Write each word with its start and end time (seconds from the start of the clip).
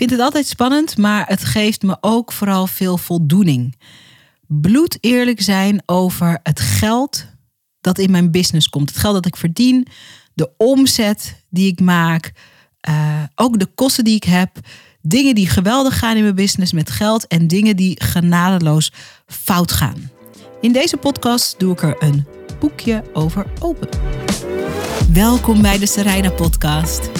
vind 0.00 0.12
het 0.12 0.20
altijd 0.20 0.46
spannend, 0.46 0.96
maar 0.96 1.26
het 1.26 1.44
geeft 1.44 1.82
me 1.82 1.96
ook 2.00 2.32
vooral 2.32 2.66
veel 2.66 2.98
voldoening. 2.98 3.76
Bloed 4.46 4.98
eerlijk 5.00 5.42
zijn 5.42 5.82
over 5.86 6.40
het 6.42 6.60
geld 6.60 7.26
dat 7.80 7.98
in 7.98 8.10
mijn 8.10 8.30
business 8.30 8.68
komt. 8.68 8.88
Het 8.88 8.98
geld 8.98 9.14
dat 9.14 9.26
ik 9.26 9.36
verdien, 9.36 9.86
de 10.34 10.50
omzet 10.56 11.44
die 11.50 11.72
ik 11.72 11.80
maak, 11.80 12.32
uh, 12.88 13.22
ook 13.34 13.58
de 13.58 13.66
kosten 13.66 14.04
die 14.04 14.14
ik 14.14 14.24
heb. 14.24 14.50
Dingen 15.02 15.34
die 15.34 15.48
geweldig 15.48 15.98
gaan 15.98 16.16
in 16.16 16.22
mijn 16.22 16.34
business 16.34 16.72
met 16.72 16.90
geld 16.90 17.26
en 17.26 17.46
dingen 17.46 17.76
die 17.76 18.02
genadeloos 18.02 18.92
fout 19.26 19.72
gaan. 19.72 20.10
In 20.60 20.72
deze 20.72 20.96
podcast 20.96 21.58
doe 21.58 21.72
ik 21.72 21.82
er 21.82 21.96
een 21.98 22.26
boekje 22.58 23.04
over 23.12 23.46
open. 23.58 23.88
Welkom 25.12 25.62
bij 25.62 25.78
de 25.78 25.86
Serena 25.86 26.30
Podcast. 26.30 27.19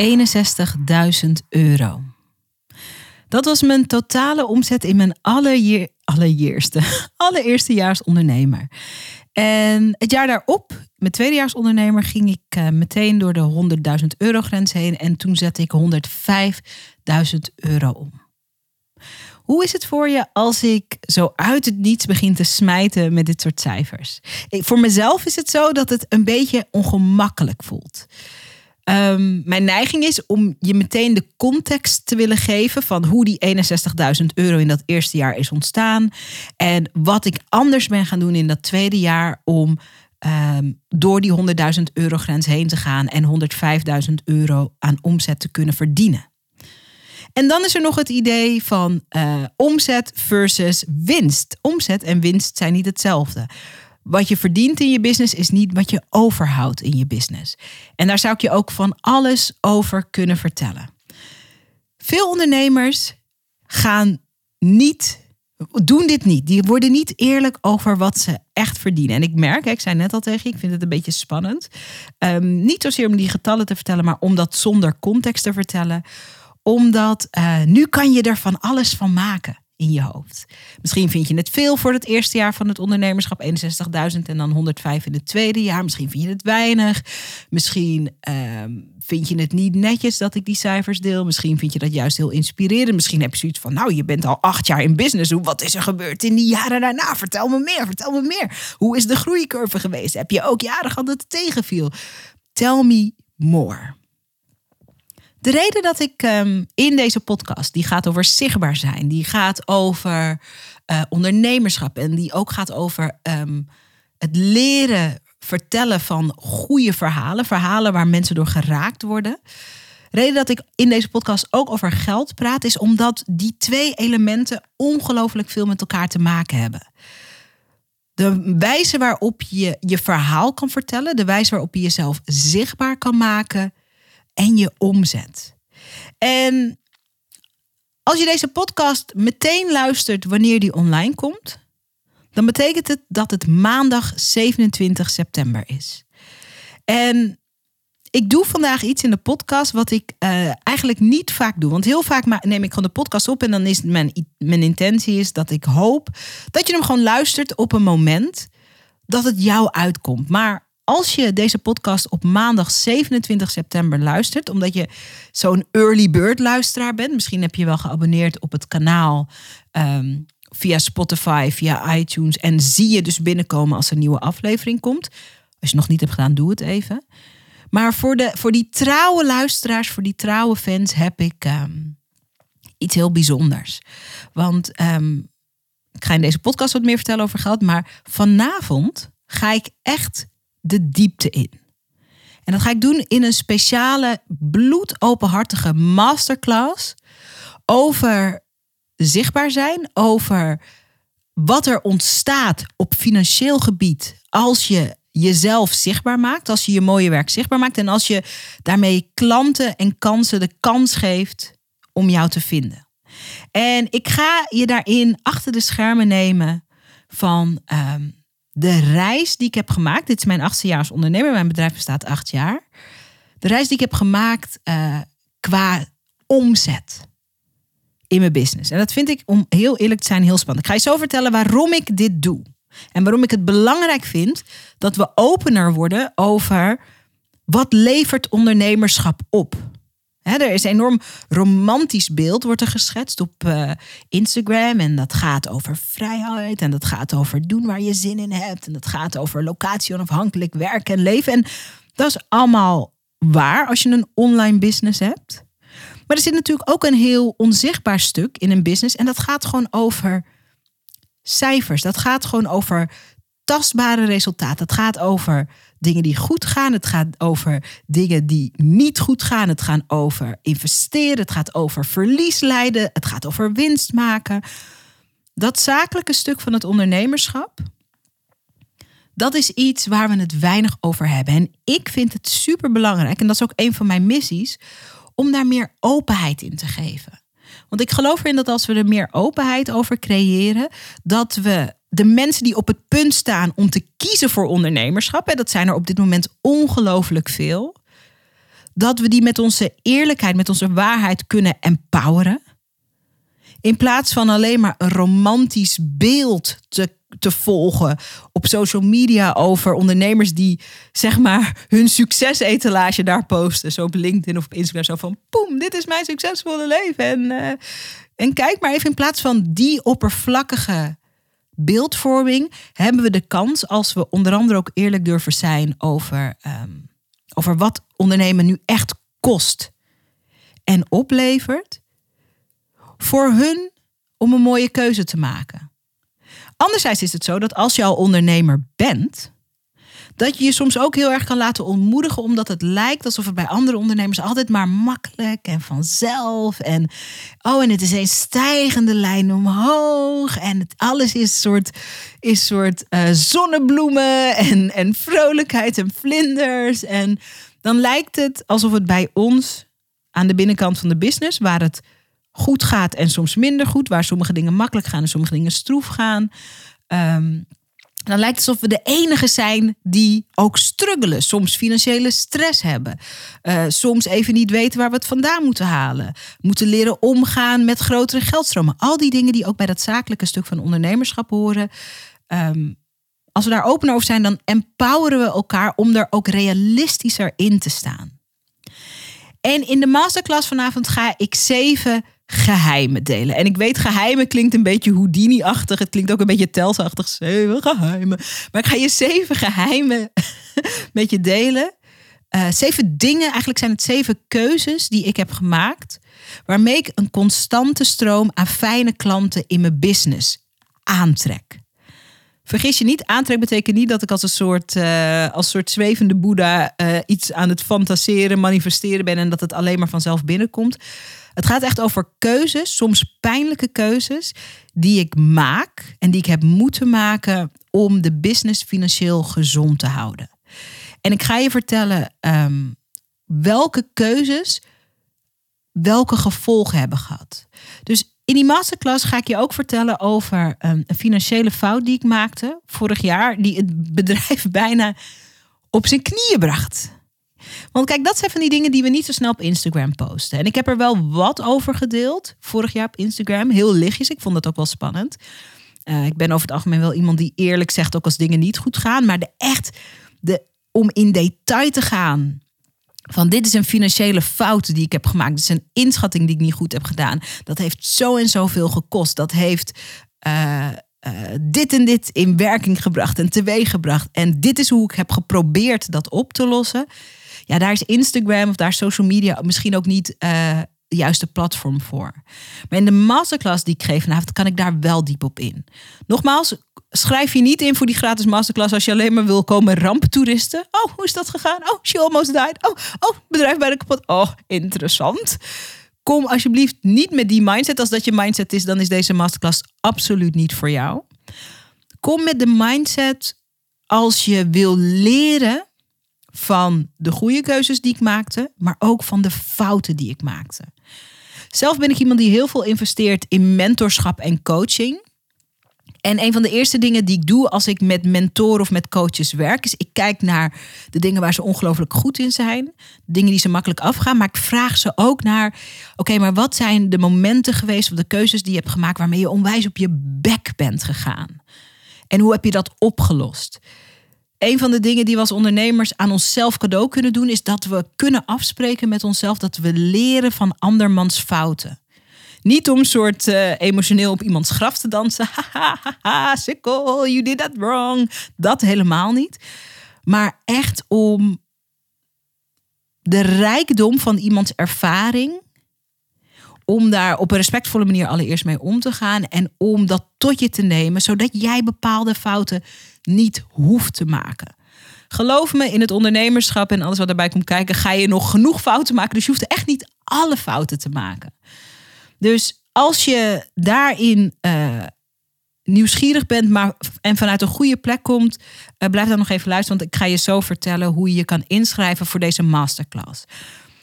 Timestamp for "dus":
173.02-173.18, 437.82-438.13, 569.14-569.24, 572.24-572.64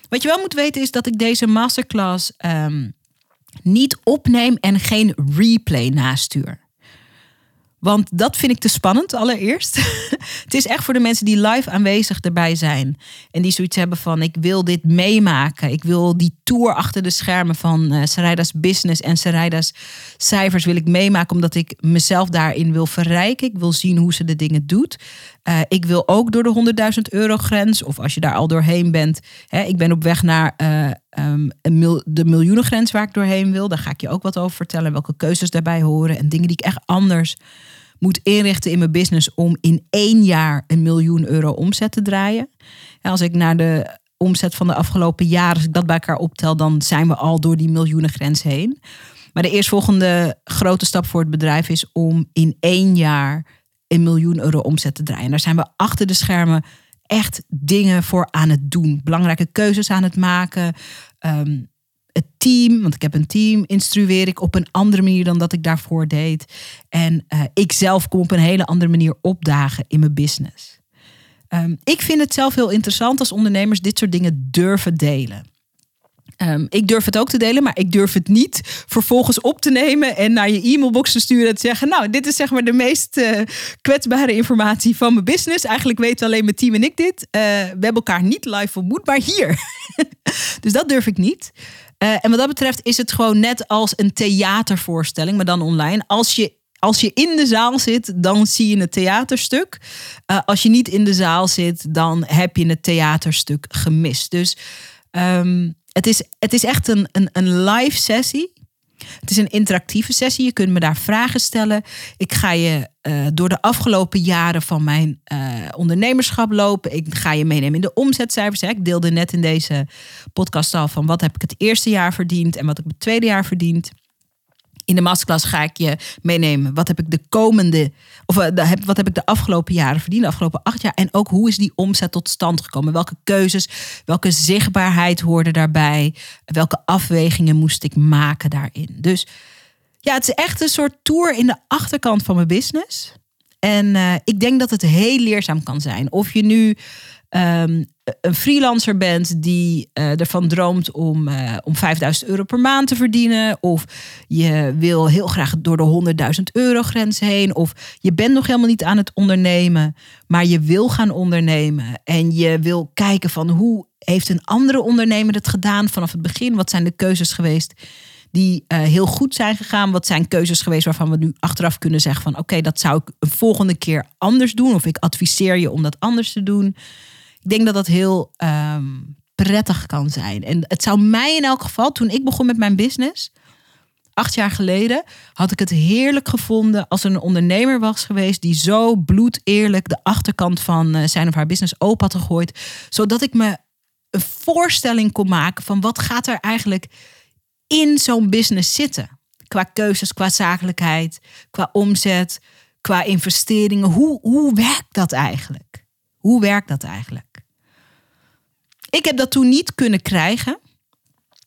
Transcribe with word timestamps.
Wat 0.09 0.21
je 0.21 0.27
wel 0.27 0.39
moet 0.39 0.53
weten 0.53 0.81
is 0.81 0.91
dat 0.91 1.07
ik 1.07 1.17
deze 1.17 1.47
masterclass 1.47 2.33
um, 2.45 2.93
niet 3.63 3.97
opneem 4.03 4.55
en 4.55 4.79
geen 4.79 5.13
replay 5.35 5.87
nastuur. 5.87 6.59
Want 7.81 8.09
dat 8.13 8.37
vind 8.37 8.51
ik 8.51 8.59
te 8.59 8.67
spannend 8.67 9.13
allereerst. 9.13 9.75
het 10.45 10.53
is 10.53 10.67
echt 10.67 10.83
voor 10.83 10.93
de 10.93 10.99
mensen 10.99 11.25
die 11.25 11.47
live 11.47 11.69
aanwezig 11.69 12.19
erbij 12.19 12.55
zijn. 12.55 12.97
En 13.31 13.41
die 13.41 13.51
zoiets 13.51 13.75
hebben 13.75 13.97
van 13.97 14.21
ik 14.21 14.35
wil 14.39 14.63
dit 14.63 14.83
meemaken. 14.83 15.71
Ik 15.71 15.83
wil 15.83 16.17
die 16.17 16.35
tour 16.43 16.73
achter 16.73 17.01
de 17.01 17.09
schermen 17.09 17.55
van 17.55 17.93
uh, 17.93 18.33
business 18.55 19.01
en 19.01 19.17
Sarayda's 19.17 19.73
cijfers 20.17 20.65
wil 20.65 20.75
ik 20.75 20.87
meemaken. 20.87 21.35
Omdat 21.35 21.55
ik 21.55 21.73
mezelf 21.79 22.29
daarin 22.29 22.71
wil 22.71 22.85
verrijken. 22.85 23.47
Ik 23.47 23.57
wil 23.57 23.73
zien 23.73 23.97
hoe 23.97 24.13
ze 24.13 24.23
de 24.23 24.35
dingen 24.35 24.67
doet. 24.67 24.97
Uh, 25.49 25.59
ik 25.67 25.85
wil 25.85 26.07
ook 26.07 26.31
door 26.31 26.43
de 26.43 26.73
100.000 26.95 27.01
euro 27.09 27.37
grens. 27.37 27.83
Of 27.83 27.99
als 27.99 28.13
je 28.13 28.19
daar 28.19 28.35
al 28.35 28.47
doorheen 28.47 28.91
bent. 28.91 29.19
Hè, 29.47 29.61
ik 29.61 29.77
ben 29.77 29.91
op 29.91 30.03
weg 30.03 30.23
naar 30.23 30.53
uh, 30.57 30.91
um, 31.25 31.51
de 32.05 32.25
miljoenengrens 32.25 32.91
waar 32.91 33.03
ik 33.03 33.13
doorheen 33.13 33.51
wil. 33.51 33.67
Daar 33.67 33.77
ga 33.77 33.89
ik 33.89 34.01
je 34.01 34.09
ook 34.09 34.23
wat 34.23 34.37
over 34.37 34.55
vertellen. 34.55 34.91
Welke 34.91 35.15
keuzes 35.17 35.49
daarbij 35.49 35.81
horen. 35.81 36.17
En 36.17 36.29
dingen 36.29 36.47
die 36.47 36.57
ik 36.57 36.65
echt 36.65 36.81
anders 36.85 37.35
moet 37.99 38.19
inrichten 38.23 38.71
in 38.71 38.79
mijn 38.79 38.91
business 38.91 39.33
om 39.33 39.57
in 39.61 39.85
één 39.89 40.23
jaar 40.23 40.63
een 40.67 40.81
miljoen 40.81 41.27
euro 41.27 41.51
omzet 41.51 41.91
te 41.91 42.01
draaien. 42.01 42.49
En 43.01 43.11
als 43.11 43.21
ik 43.21 43.35
naar 43.35 43.57
de 43.57 43.99
omzet 44.17 44.55
van 44.55 44.67
de 44.67 44.75
afgelopen 44.75 45.25
jaren, 45.25 45.55
als 45.55 45.65
ik 45.65 45.73
dat 45.73 45.85
bij 45.85 45.95
elkaar 45.95 46.15
optel, 46.15 46.55
dan 46.55 46.81
zijn 46.81 47.07
we 47.07 47.15
al 47.15 47.39
door 47.39 47.57
die 47.57 47.69
miljoenengrens 47.69 48.43
heen. 48.43 48.81
Maar 49.33 49.43
de 49.43 49.51
eerstvolgende 49.51 50.39
grote 50.43 50.85
stap 50.85 51.05
voor 51.05 51.21
het 51.21 51.29
bedrijf 51.29 51.69
is 51.69 51.91
om 51.91 52.29
in 52.33 52.57
één 52.59 52.95
jaar 52.95 53.45
een 53.91 54.03
miljoen 54.03 54.39
euro 54.39 54.59
omzet 54.59 54.95
te 54.95 55.03
draaien. 55.03 55.23
En 55.23 55.29
daar 55.29 55.39
zijn 55.39 55.55
we 55.55 55.67
achter 55.75 56.05
de 56.05 56.13
schermen 56.13 56.63
echt 57.05 57.43
dingen 57.47 58.03
voor 58.03 58.27
aan 58.31 58.49
het 58.49 58.71
doen. 58.71 59.01
Belangrijke 59.03 59.45
keuzes 59.45 59.89
aan 59.89 60.03
het 60.03 60.15
maken. 60.15 60.73
Um, 61.19 61.69
het 62.11 62.25
team, 62.37 62.81
want 62.81 62.95
ik 62.95 63.01
heb 63.01 63.13
een 63.13 63.25
team, 63.25 63.63
instrueer 63.65 64.27
ik 64.27 64.41
op 64.41 64.55
een 64.55 64.67
andere 64.71 65.01
manier 65.01 65.23
dan 65.23 65.37
dat 65.37 65.53
ik 65.53 65.63
daarvoor 65.63 66.07
deed. 66.07 66.53
En 66.89 67.13
uh, 67.13 67.41
ik 67.53 67.71
zelf 67.71 68.07
kom 68.07 68.19
op 68.19 68.31
een 68.31 68.39
hele 68.39 68.65
andere 68.65 68.91
manier 68.91 69.15
opdagen 69.21 69.85
in 69.87 69.99
mijn 69.99 70.13
business. 70.13 70.79
Um, 71.49 71.77
ik 71.83 72.01
vind 72.01 72.19
het 72.19 72.33
zelf 72.33 72.55
heel 72.55 72.69
interessant 72.69 73.19
als 73.19 73.31
ondernemers 73.31 73.81
dit 73.81 73.97
soort 73.97 74.11
dingen 74.11 74.47
durven 74.51 74.95
delen. 74.95 75.50
Um, 76.41 76.65
ik 76.69 76.87
durf 76.87 77.05
het 77.05 77.17
ook 77.17 77.29
te 77.29 77.37
delen, 77.37 77.63
maar 77.63 77.77
ik 77.77 77.91
durf 77.91 78.13
het 78.13 78.27
niet 78.27 78.61
vervolgens 78.87 79.41
op 79.41 79.61
te 79.61 79.71
nemen 79.71 80.17
en 80.17 80.33
naar 80.33 80.49
je 80.49 80.61
e-mailbox 80.61 81.11
te 81.11 81.19
sturen 81.19 81.47
en 81.47 81.55
te 81.55 81.61
zeggen: 81.61 81.87
Nou, 81.87 82.09
dit 82.09 82.27
is 82.27 82.35
zeg 82.35 82.51
maar 82.51 82.63
de 82.63 82.73
meest 82.73 83.17
uh, 83.17 83.39
kwetsbare 83.81 84.33
informatie 84.33 84.97
van 84.97 85.13
mijn 85.13 85.25
business. 85.25 85.65
Eigenlijk 85.65 85.99
weten 85.99 86.25
alleen 86.25 86.43
mijn 86.43 86.55
team 86.55 86.73
en 86.73 86.83
ik 86.83 86.97
dit. 86.97 87.21
Uh, 87.21 87.41
we 87.41 87.67
hebben 87.67 87.93
elkaar 87.93 88.23
niet 88.23 88.45
live 88.45 88.79
ontmoet, 88.79 89.05
maar 89.05 89.19
hier. 89.23 89.59
dus 90.61 90.71
dat 90.71 90.89
durf 90.89 91.07
ik 91.07 91.17
niet. 91.17 91.51
Uh, 92.03 92.09
en 92.21 92.29
wat 92.29 92.39
dat 92.39 92.47
betreft 92.47 92.79
is 92.83 92.97
het 92.97 93.11
gewoon 93.11 93.39
net 93.39 93.67
als 93.67 93.93
een 93.95 94.13
theatervoorstelling, 94.13 95.35
maar 95.35 95.45
dan 95.45 95.61
online. 95.61 96.03
Als 96.07 96.35
je 96.35 96.59
als 96.79 97.01
je 97.01 97.11
in 97.13 97.35
de 97.35 97.45
zaal 97.45 97.79
zit, 97.79 98.13
dan 98.15 98.47
zie 98.47 98.67
je 98.67 98.77
het 98.77 98.91
theaterstuk. 98.91 99.77
Als 100.45 100.63
je 100.63 100.69
niet 100.69 100.87
in 100.87 101.03
de 101.03 101.13
zaal 101.13 101.47
zit, 101.47 101.93
dan 101.93 102.23
heb 102.27 102.57
je 102.57 102.65
het 102.65 102.83
theaterstuk 102.83 103.65
gemist. 103.69 104.31
Dus 104.31 104.57
um, 105.11 105.75
het, 105.91 106.07
is, 106.07 106.23
het 106.39 106.53
is 106.53 106.63
echt 106.63 106.87
een, 106.87 107.07
een, 107.11 107.29
een 107.33 107.63
live 107.63 107.97
sessie. 107.97 108.53
Het 109.19 109.29
is 109.29 109.37
een 109.37 109.47
interactieve 109.47 110.13
sessie. 110.13 110.45
Je 110.45 110.51
kunt 110.51 110.69
me 110.69 110.79
daar 110.79 110.97
vragen 110.97 111.39
stellen. 111.39 111.83
Ik 112.17 112.33
ga 112.33 112.51
je 112.51 112.87
uh, 113.01 113.27
door 113.33 113.49
de 113.49 113.61
afgelopen 113.61 114.19
jaren 114.19 114.61
van 114.61 114.83
mijn 114.83 115.21
uh, 115.33 115.39
ondernemerschap 115.75 116.51
lopen. 116.51 116.95
Ik 116.95 117.15
ga 117.15 117.33
je 117.33 117.45
meenemen 117.45 117.75
in 117.75 117.81
de 117.81 117.93
omzetcijfers. 117.93 118.61
Hè. 118.61 118.69
Ik 118.69 118.85
deelde 118.85 119.11
net 119.11 119.33
in 119.33 119.41
deze 119.41 119.87
podcast 120.33 120.73
al 120.73 120.87
van 120.87 121.05
wat 121.05 121.21
heb 121.21 121.35
ik 121.35 121.41
het 121.41 121.55
eerste 121.57 121.89
jaar 121.89 122.13
verdiend 122.13 122.55
en 122.55 122.65
wat 122.65 122.79
ik 122.79 122.85
het 122.87 122.99
tweede 122.99 123.25
jaar 123.25 123.45
verdiend. 123.45 123.91
In 124.85 124.95
de 124.95 125.01
masterclass 125.01 125.45
ga 125.45 125.63
ik 125.63 125.77
je 125.77 125.97
meenemen. 126.21 126.73
Wat 126.73 126.87
heb 126.87 126.99
ik 126.99 127.11
de 127.11 127.19
komende, 127.29 127.91
of 128.25 128.37
uh, 128.37 128.69
wat 128.85 128.97
heb 128.97 129.07
ik 129.07 129.15
de 129.15 129.25
afgelopen 129.25 129.73
jaren 129.73 130.01
verdiend, 130.01 130.21
de 130.21 130.27
afgelopen 130.27 130.63
acht 130.63 130.81
jaar. 130.81 130.93
En 130.93 131.09
ook 131.11 131.27
hoe 131.27 131.47
is 131.47 131.57
die 131.57 131.71
omzet 131.75 132.11
tot 132.11 132.29
stand 132.29 132.61
gekomen? 132.61 132.93
Welke 132.93 133.15
keuzes, 133.23 133.69
welke 134.05 134.31
zichtbaarheid 134.31 135.19
hoorde 135.19 135.51
daarbij? 135.51 136.15
Welke 136.45 136.81
afwegingen 136.85 137.55
moest 137.55 137.83
ik 137.83 137.95
maken 137.95 138.49
daarin? 138.49 138.89
Dus 138.91 139.27
ja, 139.99 140.13
het 140.13 140.27
is 140.27 140.33
echt 140.33 140.61
een 140.61 140.67
soort 140.67 140.93
tour 141.03 141.37
in 141.37 141.45
de 141.45 141.55
achterkant 141.67 142.23
van 142.23 142.35
mijn 142.35 142.47
business. 142.47 143.13
En 143.59 143.85
uh, 143.85 144.13
ik 144.23 144.39
denk 144.39 144.59
dat 144.59 144.69
het 144.69 144.81
heel 144.81 145.19
leerzaam 145.19 145.63
kan 145.63 145.81
zijn. 145.81 146.11
Of 146.11 146.33
je 146.33 146.43
nu 146.43 146.77
um, 147.35 147.85
een 148.21 148.35
freelancer 148.35 148.97
bent 148.97 149.41
die 149.41 149.89
uh, 149.93 150.19
ervan 150.19 150.47
droomt 150.47 150.91
om, 150.91 151.27
uh, 151.27 151.57
om 151.63 151.75
5000 151.75 152.29
euro 152.29 152.43
per 152.43 152.59
maand 152.59 152.87
te 152.87 152.95
verdienen. 152.95 153.57
Of 153.59 153.85
je 154.27 154.75
wil 154.77 155.09
heel 155.09 155.27
graag 155.27 155.53
door 155.57 155.77
de 155.77 156.13
100.000 156.37 156.43
euro 156.51 156.81
grens 156.81 157.19
heen. 157.19 157.55
Of 157.55 157.73
je 157.99 158.13
bent 158.13 158.33
nog 158.33 158.47
helemaal 158.47 158.67
niet 158.67 158.83
aan 158.83 158.97
het 158.97 159.11
ondernemen, 159.13 159.95
maar 160.27 160.45
je 160.45 160.59
wil 160.59 160.89
gaan 160.89 161.09
ondernemen. 161.09 162.01
En 162.03 162.31
je 162.31 162.59
wil 162.59 162.91
kijken 162.93 163.29
van 163.29 163.49
hoe 163.49 163.85
heeft 163.97 164.29
een 164.29 164.43
andere 164.43 164.81
ondernemer 164.81 165.33
het 165.33 165.47
gedaan 165.47 165.89
vanaf 165.89 166.11
het 166.11 166.21
begin? 166.21 166.55
Wat 166.55 166.69
zijn 166.69 166.83
de 166.83 166.91
keuzes 166.91 167.33
geweest 167.33 167.73
die 168.31 168.65
uh, 168.67 168.79
heel 168.79 169.05
goed 169.05 169.35
zijn 169.35 169.55
gegaan? 169.55 169.91
Wat 169.91 170.05
zijn 170.05 170.27
keuzes 170.27 170.61
geweest 170.61 170.85
waarvan 170.85 171.09
we 171.09 171.17
nu 171.17 171.33
achteraf 171.39 171.77
kunnen 171.77 172.01
zeggen 172.01 172.23
van 172.23 172.37
oké, 172.37 172.61
dat 172.61 172.79
zou 172.79 173.01
ik 173.05 173.13
een 173.19 173.29
volgende 173.29 173.75
keer 173.75 174.05
anders 174.17 174.53
doen. 174.53 174.73
Of 174.73 174.85
ik 174.85 174.97
adviseer 174.97 175.57
je 175.57 175.71
om 175.71 175.81
dat 175.81 175.99
anders 175.99 176.33
te 176.33 176.43
doen. 176.43 176.75
Ik 177.41 177.49
denk 177.49 177.65
dat 177.65 177.73
dat 177.73 177.87
heel 177.87 178.31
um, 178.37 179.15
prettig 179.35 179.85
kan 179.85 180.09
zijn. 180.09 180.43
En 180.43 180.63
het 180.67 180.83
zou 180.83 180.99
mij 180.99 181.35
in 181.35 181.43
elk 181.43 181.61
geval, 181.61 181.91
toen 181.91 182.09
ik 182.09 182.23
begon 182.23 182.45
met 182.45 182.57
mijn 182.57 182.75
business, 182.75 183.31
acht 184.13 184.33
jaar 184.35 184.51
geleden, 184.51 185.03
had 185.33 185.51
ik 185.51 185.59
het 185.59 185.69
heerlijk 185.69 186.29
gevonden 186.29 186.87
als 186.87 187.03
een 187.03 187.19
ondernemer 187.19 187.79
was 187.79 188.05
geweest 188.05 188.41
die 188.41 188.53
zo 188.53 188.95
bloed 188.95 189.41
eerlijk 189.43 189.89
de 189.89 189.99
achterkant 190.03 190.59
van 190.59 190.95
uh, 190.95 191.07
zijn 191.07 191.27
of 191.27 191.33
haar 191.33 191.45
business 191.45 191.75
open 191.77 192.11
had 192.11 192.21
gegooid, 192.21 192.59
zodat 192.89 193.21
ik 193.21 193.33
me 193.33 193.57
een 194.09 194.21
voorstelling 194.21 195.11
kon 195.11 195.27
maken 195.27 195.63
van 195.63 195.81
wat 195.81 195.99
gaat 195.99 196.27
er 196.27 196.39
eigenlijk 196.39 196.87
in 197.67 197.97
zo'n 197.97 198.29
business 198.29 198.73
zitten. 198.73 199.19
Qua 199.47 199.63
keuzes, 199.63 200.13
qua 200.13 200.29
zakelijkheid, 200.29 201.19
qua 201.51 201.69
omzet, 201.71 202.39
qua 202.81 203.03
investeringen. 203.03 203.89
Hoe, 203.89 204.19
hoe 204.21 204.53
werkt 204.53 204.93
dat 204.93 205.11
eigenlijk? 205.11 205.85
Hoe 206.17 206.41
werkt 206.41 206.67
dat 206.67 206.83
eigenlijk? 206.83 207.30
Ik 208.91 209.05
heb 209.05 209.17
dat 209.17 209.31
toen 209.31 209.49
niet 209.49 209.75
kunnen 209.75 210.01
krijgen. 210.01 210.59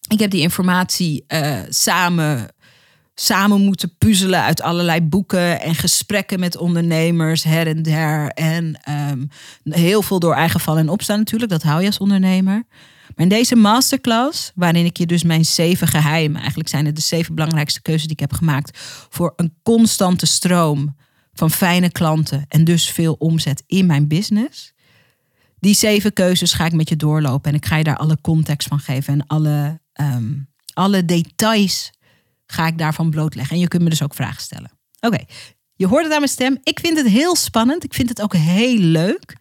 Ik 0.08 0.18
heb 0.18 0.30
die 0.30 0.40
informatie 0.40 1.24
uh, 1.28 1.58
samen, 1.68 2.48
samen 3.14 3.60
moeten 3.60 3.96
puzzelen 3.98 4.42
uit 4.42 4.62
allerlei 4.62 5.00
boeken 5.00 5.60
en 5.60 5.74
gesprekken 5.74 6.40
met 6.40 6.56
ondernemers 6.56 7.42
her 7.42 7.66
en 7.66 7.82
der. 7.82 8.28
En 8.28 8.80
um, 9.10 9.28
heel 9.72 10.02
veel 10.02 10.18
door 10.18 10.34
eigen 10.34 10.60
val 10.60 10.76
en 10.76 10.88
opstaan 10.88 11.18
natuurlijk, 11.18 11.50
dat 11.50 11.62
hou 11.62 11.80
je 11.80 11.86
als 11.86 11.98
ondernemer. 11.98 12.64
Maar 13.06 13.26
in 13.26 13.28
deze 13.28 13.56
masterclass, 13.56 14.52
waarin 14.54 14.84
ik 14.84 14.96
je 14.96 15.06
dus 15.06 15.22
mijn 15.22 15.44
zeven 15.44 15.88
geheimen, 15.88 16.38
eigenlijk 16.38 16.68
zijn 16.68 16.86
het 16.86 16.96
de 16.96 17.02
zeven 17.02 17.34
belangrijkste 17.34 17.82
keuzes 17.82 18.02
die 18.02 18.12
ik 18.12 18.20
heb 18.20 18.32
gemaakt 18.32 18.78
voor 19.08 19.32
een 19.36 19.54
constante 19.62 20.26
stroom 20.26 20.96
van 21.34 21.50
fijne 21.50 21.90
klanten 21.90 22.44
en 22.48 22.64
dus 22.64 22.90
veel 22.90 23.14
omzet 23.18 23.62
in 23.66 23.86
mijn 23.86 24.08
business. 24.08 24.73
Die 25.64 25.74
zeven 25.74 26.12
keuzes 26.12 26.52
ga 26.52 26.66
ik 26.66 26.72
met 26.72 26.88
je 26.88 26.96
doorlopen 26.96 27.50
en 27.50 27.56
ik 27.56 27.66
ga 27.66 27.76
je 27.76 27.84
daar 27.84 27.96
alle 27.96 28.18
context 28.20 28.68
van 28.68 28.78
geven 28.78 29.12
en 29.12 29.26
alle, 29.26 29.80
um, 30.00 30.48
alle 30.72 31.04
details 31.04 31.90
ga 32.46 32.66
ik 32.66 32.78
daarvan 32.78 33.10
blootleggen. 33.10 33.54
En 33.54 33.60
je 33.60 33.68
kunt 33.68 33.82
me 33.82 33.88
dus 33.88 34.02
ook 34.02 34.14
vragen 34.14 34.42
stellen. 34.42 34.70
Oké. 35.00 35.24
Je 35.74 35.86
hoort 35.86 36.02
het 36.02 36.12
aan 36.12 36.18
mijn 36.18 36.30
stem. 36.30 36.58
Ik 36.62 36.80
vind 36.80 36.96
het 36.96 37.06
heel 37.06 37.36
spannend. 37.36 37.84
Ik 37.84 37.94
vind 37.94 38.08
het 38.08 38.22
ook 38.22 38.34
heel 38.34 38.78
leuk. 38.78 39.36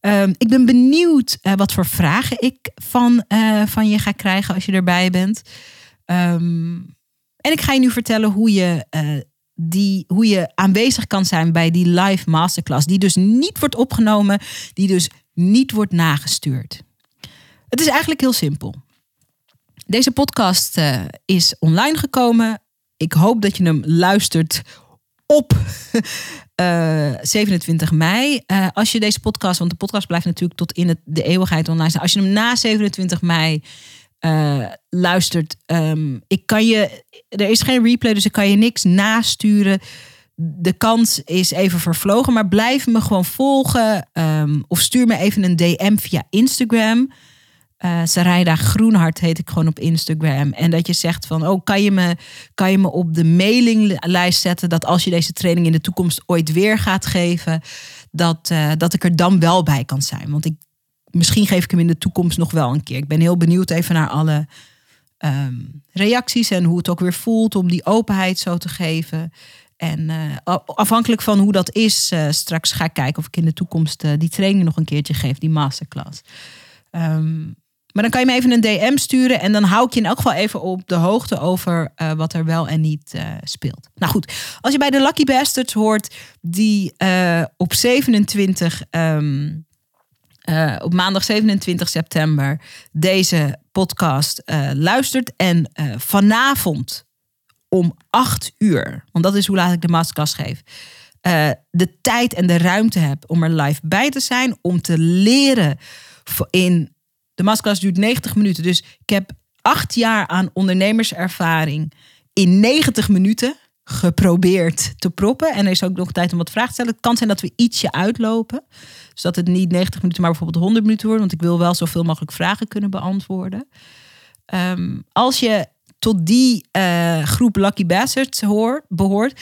Ehm, 0.00 0.32
ik 0.38 0.48
ben 0.48 0.64
benieuwd 0.64 1.38
uh, 1.42 1.52
wat 1.52 1.72
voor 1.72 1.86
vragen 1.86 2.40
ik 2.40 2.70
van, 2.74 3.24
uh, 3.28 3.66
van 3.66 3.88
je 3.88 3.98
ga 3.98 4.12
krijgen 4.12 4.54
als 4.54 4.64
je 4.64 4.72
erbij 4.72 5.10
bent. 5.10 5.42
Um, 6.06 6.96
en 7.36 7.52
ik 7.52 7.60
ga 7.60 7.72
je 7.72 7.80
nu 7.80 7.90
vertellen 7.90 8.30
hoe 8.30 8.52
je, 8.52 8.86
uh, 8.96 9.20
die, 9.54 10.04
hoe 10.06 10.26
je 10.26 10.52
aanwezig 10.54 11.06
kan 11.06 11.24
zijn 11.24 11.52
bij 11.52 11.70
die 11.70 11.86
live 11.86 12.30
masterclass. 12.30 12.86
Die 12.86 12.98
dus 12.98 13.16
niet 13.16 13.58
wordt 13.58 13.76
opgenomen, 13.76 14.40
die 14.72 14.86
dus 14.86 15.08
niet 15.34 15.72
wordt 15.72 15.92
nagestuurd. 15.92 16.82
Het 17.68 17.80
is 17.80 17.86
eigenlijk 17.86 18.20
heel 18.20 18.32
simpel. 18.32 18.74
Deze 19.86 20.10
podcast 20.10 20.80
is 21.24 21.56
online 21.58 21.98
gekomen. 21.98 22.62
Ik 22.96 23.12
hoop 23.12 23.42
dat 23.42 23.56
je 23.56 23.64
hem 23.64 23.82
luistert 23.84 24.62
op 25.26 25.52
uh, 26.60 27.12
eh, 27.12 27.18
27 27.22 27.90
mei. 27.90 28.40
Uh, 28.46 28.68
als 28.72 28.92
je 28.92 29.00
deze 29.00 29.20
podcast, 29.20 29.58
want 29.58 29.70
de 29.70 29.76
podcast 29.76 30.06
blijft 30.06 30.26
natuurlijk 30.26 30.58
tot 30.58 30.72
in 30.72 30.98
de 31.04 31.22
eeuwigheid 31.22 31.68
online. 31.68 32.00
Als 32.00 32.12
je 32.12 32.20
hem 32.20 32.28
na 32.28 32.56
27 32.56 33.22
mei 33.22 33.62
luistert, 34.88 35.56
um, 35.66 36.22
ik 36.26 36.46
kan 36.46 36.66
je, 36.66 37.04
er 37.28 37.50
is 37.50 37.62
geen 37.62 37.82
replay, 37.82 38.14
dus 38.14 38.24
ik 38.24 38.32
kan 38.32 38.50
je 38.50 38.56
niks 38.56 38.82
nasturen. 38.82 39.80
De 40.36 40.72
kans 40.72 41.22
is 41.24 41.50
even 41.50 41.80
vervlogen, 41.80 42.32
maar 42.32 42.48
blijf 42.48 42.86
me 42.86 43.00
gewoon 43.00 43.24
volgen. 43.24 44.08
Um, 44.12 44.64
of 44.68 44.80
stuur 44.80 45.06
me 45.06 45.16
even 45.16 45.44
een 45.44 45.56
DM 45.56 45.96
via 45.96 46.22
Instagram. 46.30 47.08
Uh, 47.84 48.54
Groenhart 48.54 49.20
heet 49.20 49.38
ik 49.38 49.48
gewoon 49.48 49.66
op 49.66 49.78
Instagram. 49.78 50.52
En 50.52 50.70
dat 50.70 50.86
je 50.86 50.92
zegt 50.92 51.26
van, 51.26 51.46
oh, 51.46 51.64
kan 51.64 51.82
je, 51.82 51.90
me, 51.90 52.16
kan 52.54 52.70
je 52.70 52.78
me 52.78 52.90
op 52.92 53.14
de 53.14 53.24
mailinglijst 53.24 54.40
zetten... 54.40 54.68
dat 54.68 54.84
als 54.84 55.04
je 55.04 55.10
deze 55.10 55.32
training 55.32 55.66
in 55.66 55.72
de 55.72 55.80
toekomst 55.80 56.22
ooit 56.26 56.52
weer 56.52 56.78
gaat 56.78 57.06
geven... 57.06 57.60
dat, 58.10 58.48
uh, 58.52 58.72
dat 58.76 58.94
ik 58.94 59.04
er 59.04 59.16
dan 59.16 59.40
wel 59.40 59.62
bij 59.62 59.84
kan 59.84 60.02
zijn. 60.02 60.30
Want 60.30 60.44
ik, 60.44 60.54
misschien 61.10 61.46
geef 61.46 61.64
ik 61.64 61.70
hem 61.70 61.80
in 61.80 61.86
de 61.86 61.98
toekomst 61.98 62.38
nog 62.38 62.50
wel 62.50 62.74
een 62.74 62.82
keer. 62.82 62.96
Ik 62.96 63.08
ben 63.08 63.20
heel 63.20 63.36
benieuwd 63.36 63.70
even 63.70 63.94
naar 63.94 64.08
alle 64.08 64.46
um, 65.18 65.82
reacties... 65.92 66.50
en 66.50 66.64
hoe 66.64 66.76
het 66.76 66.88
ook 66.88 67.00
weer 67.00 67.12
voelt 67.12 67.54
om 67.54 67.68
die 67.68 67.86
openheid 67.86 68.38
zo 68.38 68.56
te 68.56 68.68
geven... 68.68 69.32
En 69.84 70.08
uh, 70.08 70.56
afhankelijk 70.66 71.22
van 71.22 71.38
hoe 71.38 71.52
dat 71.52 71.74
is, 71.74 72.12
straks 72.30 72.72
ga 72.72 72.84
ik 72.84 72.92
kijken 72.92 73.18
of 73.18 73.26
ik 73.26 73.36
in 73.36 73.44
de 73.44 73.52
toekomst 73.52 74.04
die 74.18 74.28
training 74.28 74.64
nog 74.64 74.76
een 74.76 74.84
keertje 74.84 75.14
geef, 75.14 75.38
die 75.38 75.50
masterclass. 75.50 76.20
Um, 76.90 77.56
maar 77.92 78.02
dan 78.02 78.12
kan 78.12 78.20
je 78.20 78.26
me 78.26 78.32
even 78.32 78.50
een 78.50 78.60
DM 78.60 78.96
sturen 78.96 79.40
en 79.40 79.52
dan 79.52 79.62
hou 79.62 79.86
ik 79.86 79.92
je 79.92 80.00
in 80.00 80.06
elk 80.06 80.16
geval 80.16 80.32
even 80.32 80.62
op 80.62 80.88
de 80.88 80.94
hoogte 80.94 81.38
over 81.38 81.92
wat 82.16 82.32
er 82.32 82.44
wel 82.44 82.68
en 82.68 82.80
niet 82.80 83.14
speelt. 83.42 83.88
Nou 83.94 84.12
goed, 84.12 84.32
als 84.60 84.72
je 84.72 84.78
bij 84.78 84.90
de 84.90 85.00
Lucky 85.00 85.24
Bastards 85.24 85.72
hoort 85.72 86.14
die 86.40 86.92
op 87.56 87.74
27, 87.74 88.82
um, 88.90 89.66
op 90.78 90.94
maandag 90.94 91.24
27 91.24 91.88
september 91.88 92.60
deze 92.92 93.58
podcast 93.72 94.42
luistert 94.72 95.32
en 95.36 95.70
vanavond 95.96 97.06
om 97.74 97.96
8 98.10 98.54
uur, 98.58 99.04
want 99.12 99.24
dat 99.24 99.34
is 99.34 99.46
hoe 99.46 99.56
laat 99.56 99.72
ik 99.72 99.80
de 99.80 99.88
masterclass 99.88 100.34
geef. 100.34 100.62
de 101.70 102.00
tijd 102.00 102.34
en 102.34 102.46
de 102.46 102.58
ruimte 102.58 102.98
heb 102.98 103.24
om 103.26 103.42
er 103.42 103.50
live 103.50 103.80
bij 103.82 104.10
te 104.10 104.20
zijn, 104.20 104.58
om 104.60 104.80
te 104.80 104.98
leren 104.98 105.78
in 106.50 106.94
de 107.34 107.42
masterclass 107.42 107.80
duurt 107.80 107.96
90 107.96 108.34
minuten. 108.34 108.62
Dus 108.62 108.78
ik 108.78 109.10
heb 109.10 109.30
acht 109.62 109.94
jaar 109.94 110.26
aan 110.26 110.50
ondernemerservaring 110.52 111.92
in 112.32 112.60
90 112.60 113.08
minuten 113.08 113.56
geprobeerd 113.84 115.00
te 115.00 115.10
proppen. 115.10 115.52
En 115.52 115.64
er 115.64 115.70
is 115.70 115.82
ook 115.82 115.96
nog 115.96 116.12
tijd 116.12 116.32
om 116.32 116.38
wat 116.38 116.50
vragen 116.50 116.68
te 116.68 116.74
stellen. 116.74 116.92
Het 116.92 117.00
kan 117.00 117.16
zijn 117.16 117.28
dat 117.28 117.40
we 117.40 117.52
ietsje 117.56 117.92
uitlopen. 117.92 118.64
Dus 119.12 119.22
dat 119.22 119.36
het 119.36 119.46
niet 119.46 119.70
90 119.70 120.00
minuten, 120.00 120.22
maar 120.22 120.30
bijvoorbeeld 120.30 120.64
100 120.64 120.84
minuten 120.84 121.06
wordt. 121.06 121.20
Want 121.20 121.32
ik 121.32 121.40
wil 121.40 121.58
wel 121.58 121.74
zoveel 121.74 122.02
mogelijk 122.02 122.32
vragen 122.32 122.68
kunnen 122.68 122.90
beantwoorden. 122.90 123.68
Um, 124.54 125.04
als 125.12 125.40
je 125.40 125.66
tot 126.04 126.26
die 126.26 126.66
uh, 126.76 127.22
groep 127.22 127.56
Lucky 127.56 127.86
Bastards 127.86 128.40
hoort, 128.40 128.84
behoort, 128.88 129.40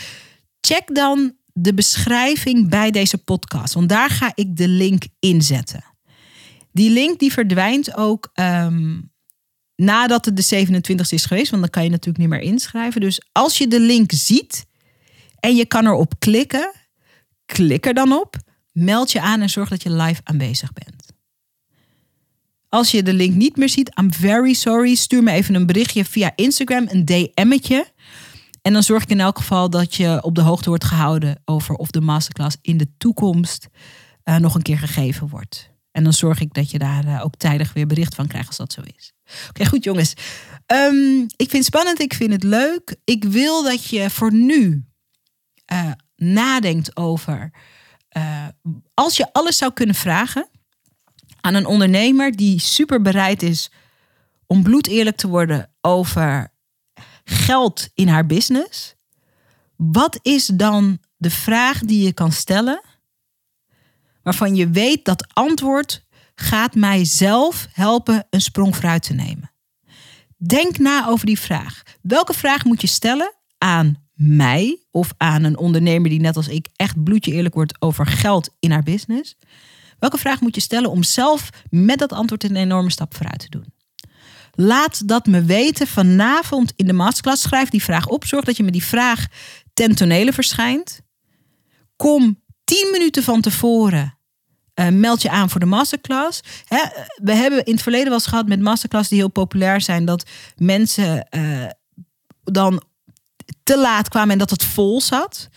check 0.60 0.94
dan 0.94 1.34
de 1.52 1.74
beschrijving 1.74 2.68
bij 2.68 2.90
deze 2.90 3.18
podcast. 3.18 3.74
Want 3.74 3.88
daar 3.88 4.10
ga 4.10 4.32
ik 4.34 4.56
de 4.56 4.68
link 4.68 5.02
inzetten. 5.18 5.84
Die 6.72 6.90
link 6.90 7.18
die 7.18 7.32
verdwijnt 7.32 7.96
ook 7.96 8.30
um, 8.34 9.10
nadat 9.76 10.24
het 10.24 10.36
de 10.36 10.66
27e 10.66 11.08
is 11.08 11.24
geweest. 11.24 11.50
Want 11.50 11.62
dan 11.62 11.70
kan 11.70 11.84
je 11.84 11.90
natuurlijk 11.90 12.18
niet 12.18 12.28
meer 12.28 12.40
inschrijven. 12.40 13.00
Dus 13.00 13.20
als 13.32 13.58
je 13.58 13.68
de 13.68 13.80
link 13.80 14.12
ziet 14.12 14.66
en 15.40 15.56
je 15.56 15.66
kan 15.66 15.86
erop 15.86 16.14
klikken, 16.18 16.72
klik 17.46 17.86
er 17.86 17.94
dan 17.94 18.12
op. 18.12 18.36
Meld 18.72 19.12
je 19.12 19.20
aan 19.20 19.40
en 19.40 19.50
zorg 19.50 19.68
dat 19.68 19.82
je 19.82 19.92
live 19.92 20.20
aanwezig 20.24 20.72
bent. 20.72 21.01
Als 22.72 22.90
je 22.90 23.02
de 23.02 23.12
link 23.12 23.34
niet 23.34 23.56
meer 23.56 23.68
ziet, 23.68 23.98
I'm 24.00 24.12
very 24.12 24.52
sorry. 24.52 24.94
Stuur 24.94 25.22
me 25.22 25.30
even 25.30 25.54
een 25.54 25.66
berichtje 25.66 26.04
via 26.04 26.32
Instagram, 26.34 26.86
een 26.88 27.04
DM'tje. 27.04 27.86
En 28.62 28.72
dan 28.72 28.82
zorg 28.82 29.02
ik 29.02 29.08
in 29.10 29.20
elk 29.20 29.38
geval 29.38 29.70
dat 29.70 29.94
je 29.94 30.22
op 30.22 30.34
de 30.34 30.40
hoogte 30.40 30.68
wordt 30.68 30.84
gehouden 30.84 31.42
over 31.44 31.74
of 31.74 31.90
de 31.90 32.00
masterclass 32.00 32.56
in 32.62 32.76
de 32.76 32.88
toekomst 32.98 33.68
uh, 34.24 34.36
nog 34.36 34.54
een 34.54 34.62
keer 34.62 34.78
gegeven 34.78 35.28
wordt. 35.28 35.70
En 35.90 36.04
dan 36.04 36.12
zorg 36.12 36.40
ik 36.40 36.54
dat 36.54 36.70
je 36.70 36.78
daar 36.78 37.06
uh, 37.06 37.24
ook 37.24 37.36
tijdig 37.36 37.72
weer 37.72 37.86
bericht 37.86 38.14
van 38.14 38.26
krijgt 38.26 38.48
als 38.48 38.56
dat 38.56 38.72
zo 38.72 38.80
is. 38.96 39.12
Oké, 39.48 39.66
goed 39.66 39.84
jongens. 39.84 40.14
Um, 40.66 41.20
ik 41.20 41.50
vind 41.50 41.52
het 41.52 41.64
spannend, 41.64 42.00
ik 42.00 42.14
vind 42.14 42.32
het 42.32 42.42
leuk. 42.42 42.96
Ik 43.04 43.24
wil 43.24 43.62
dat 43.62 43.84
je 43.84 44.10
voor 44.10 44.32
nu 44.32 44.84
uh, 45.72 45.90
nadenkt 46.16 46.96
over. 46.96 47.50
Als 48.94 49.16
je 49.16 49.32
alles 49.32 49.56
zou 49.56 49.72
kunnen 49.72 49.94
vragen 49.94 50.50
aan 51.42 51.54
een 51.54 51.66
ondernemer 51.66 52.36
die 52.36 52.60
super 52.60 53.02
bereid 53.02 53.42
is 53.42 53.70
om 54.46 54.62
bloed 54.62 54.86
eerlijk 54.86 55.16
te 55.16 55.28
worden 55.28 55.70
over 55.80 56.52
geld 57.24 57.88
in 57.94 58.08
haar 58.08 58.26
business. 58.26 58.94
Wat 59.76 60.18
is 60.22 60.46
dan 60.46 60.98
de 61.16 61.30
vraag 61.30 61.78
die 61.78 62.04
je 62.04 62.12
kan 62.12 62.32
stellen 62.32 62.82
waarvan 64.22 64.54
je 64.54 64.70
weet 64.70 65.04
dat 65.04 65.26
antwoord 65.32 66.04
gaat 66.34 66.74
mij 66.74 67.04
zelf 67.04 67.68
helpen 67.72 68.26
een 68.30 68.40
sprong 68.40 68.76
vooruit 68.76 69.02
te 69.02 69.14
nemen. 69.14 69.50
Denk 70.36 70.78
na 70.78 71.06
over 71.06 71.26
die 71.26 71.38
vraag. 71.38 71.82
Welke 72.00 72.32
vraag 72.32 72.64
moet 72.64 72.80
je 72.80 72.86
stellen 72.86 73.34
aan 73.58 74.02
mij 74.14 74.78
of 74.90 75.12
aan 75.16 75.44
een 75.44 75.58
ondernemer 75.58 76.10
die 76.10 76.20
net 76.20 76.36
als 76.36 76.48
ik 76.48 76.68
echt 76.76 77.04
bloedje 77.04 77.32
eerlijk 77.32 77.54
wordt 77.54 77.82
over 77.82 78.06
geld 78.06 78.48
in 78.60 78.70
haar 78.70 78.82
business? 78.82 79.36
Welke 80.02 80.18
vraag 80.18 80.40
moet 80.40 80.54
je 80.54 80.60
stellen 80.60 80.90
om 80.90 81.02
zelf 81.02 81.50
met 81.70 81.98
dat 81.98 82.12
antwoord 82.12 82.44
een 82.44 82.56
enorme 82.56 82.90
stap 82.90 83.14
vooruit 83.14 83.38
te 83.38 83.48
doen? 83.48 83.72
Laat 84.52 85.08
dat 85.08 85.26
me 85.26 85.42
weten 85.42 85.86
vanavond 85.86 86.72
in 86.76 86.86
de 86.86 86.92
masterclass. 86.92 87.42
Schrijf 87.42 87.68
die 87.68 87.82
vraag 87.82 88.06
op. 88.06 88.24
Zorg 88.24 88.44
dat 88.44 88.56
je 88.56 88.62
met 88.62 88.72
die 88.72 88.84
vraag 88.84 89.26
ten 89.74 89.94
tonele 89.94 90.32
verschijnt. 90.32 91.00
Kom 91.96 92.42
10 92.64 92.88
minuten 92.92 93.22
van 93.22 93.40
tevoren 93.40 94.18
uh, 94.74 94.88
meld 94.88 95.22
je 95.22 95.30
aan 95.30 95.50
voor 95.50 95.60
de 95.60 95.66
masterclass. 95.66 96.40
we 97.16 97.32
hebben 97.32 97.64
in 97.64 97.72
het 97.72 97.82
verleden 97.82 98.06
wel 98.06 98.14
eens 98.14 98.26
gehad 98.26 98.48
met 98.48 98.60
masterclass 98.60 99.08
die 99.08 99.18
heel 99.18 99.28
populair 99.28 99.80
zijn, 99.80 100.04
dat 100.04 100.28
mensen 100.56 101.26
uh, 101.30 101.66
dan 102.42 102.82
te 103.62 103.78
laat 103.78 104.08
kwamen 104.08 104.30
en 104.30 104.38
dat 104.38 104.50
het 104.50 104.64
vol 104.64 105.00
zat. 105.00 105.48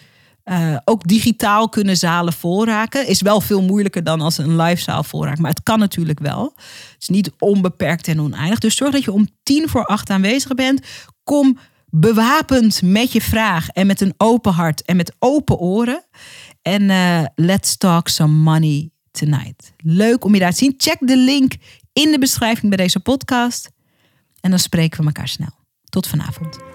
Uh, 0.46 0.78
ook 0.84 1.08
digitaal 1.08 1.70
kunnen 1.70 1.98
zalen 1.98 2.34
volraken. 2.34 3.08
Is 3.08 3.22
wel 3.22 3.42
veel 3.42 3.62
moeilijker 3.62 4.04
dan 4.04 4.22
als 4.22 4.38
een 4.38 4.56
live 4.56 4.82
zaal 4.82 5.04
volraakt. 5.04 5.40
Maar 5.40 5.52
het 5.52 5.64
kan 5.64 5.80
natuurlijk 5.80 6.20
wel. 6.20 6.54
Het 6.56 6.96
is 7.00 7.08
niet 7.08 7.32
onbeperkt 7.40 8.08
en 8.08 8.22
oneindig. 8.22 8.60
Dus 8.60 8.76
zorg 8.76 8.92
dat 8.92 9.04
je 9.04 9.12
om 9.12 9.28
tien 9.44 9.70
voor 9.70 9.86
acht 9.86 10.10
aanwezig 10.10 10.54
bent. 10.54 10.82
Kom 11.24 11.58
bewapend 11.90 12.82
met 12.82 13.12
je 13.12 13.22
vraag 13.22 13.70
en 13.70 13.88
met 13.88 14.02
een 14.02 14.14
open 14.18 14.54
hart 14.54 14.82
en 14.82 14.96
met 14.96 15.16
open 15.20 15.58
oren. 15.58 16.06
En 16.62 16.82
uh, 16.82 17.26
let's 17.36 17.78
talk 17.78 18.08
some 18.08 18.34
money 18.34 18.90
tonight. 19.12 19.74
Leuk 19.78 20.24
om 20.24 20.34
je 20.34 20.40
daar 20.40 20.52
te 20.52 20.58
zien. 20.58 20.74
Check 20.78 20.98
de 21.00 21.18
link 21.18 21.54
in 21.94 22.12
de 22.12 22.20
beschrijving 22.20 22.68
bij 22.68 22.78
deze 22.78 23.00
podcast. 23.00 23.72
En 24.42 24.50
dan 24.50 24.60
spreken 24.60 25.00
we 25.00 25.06
elkaar 25.06 25.28
snel. 25.28 25.54
Tot 25.90 26.08
vanavond. 26.08 26.75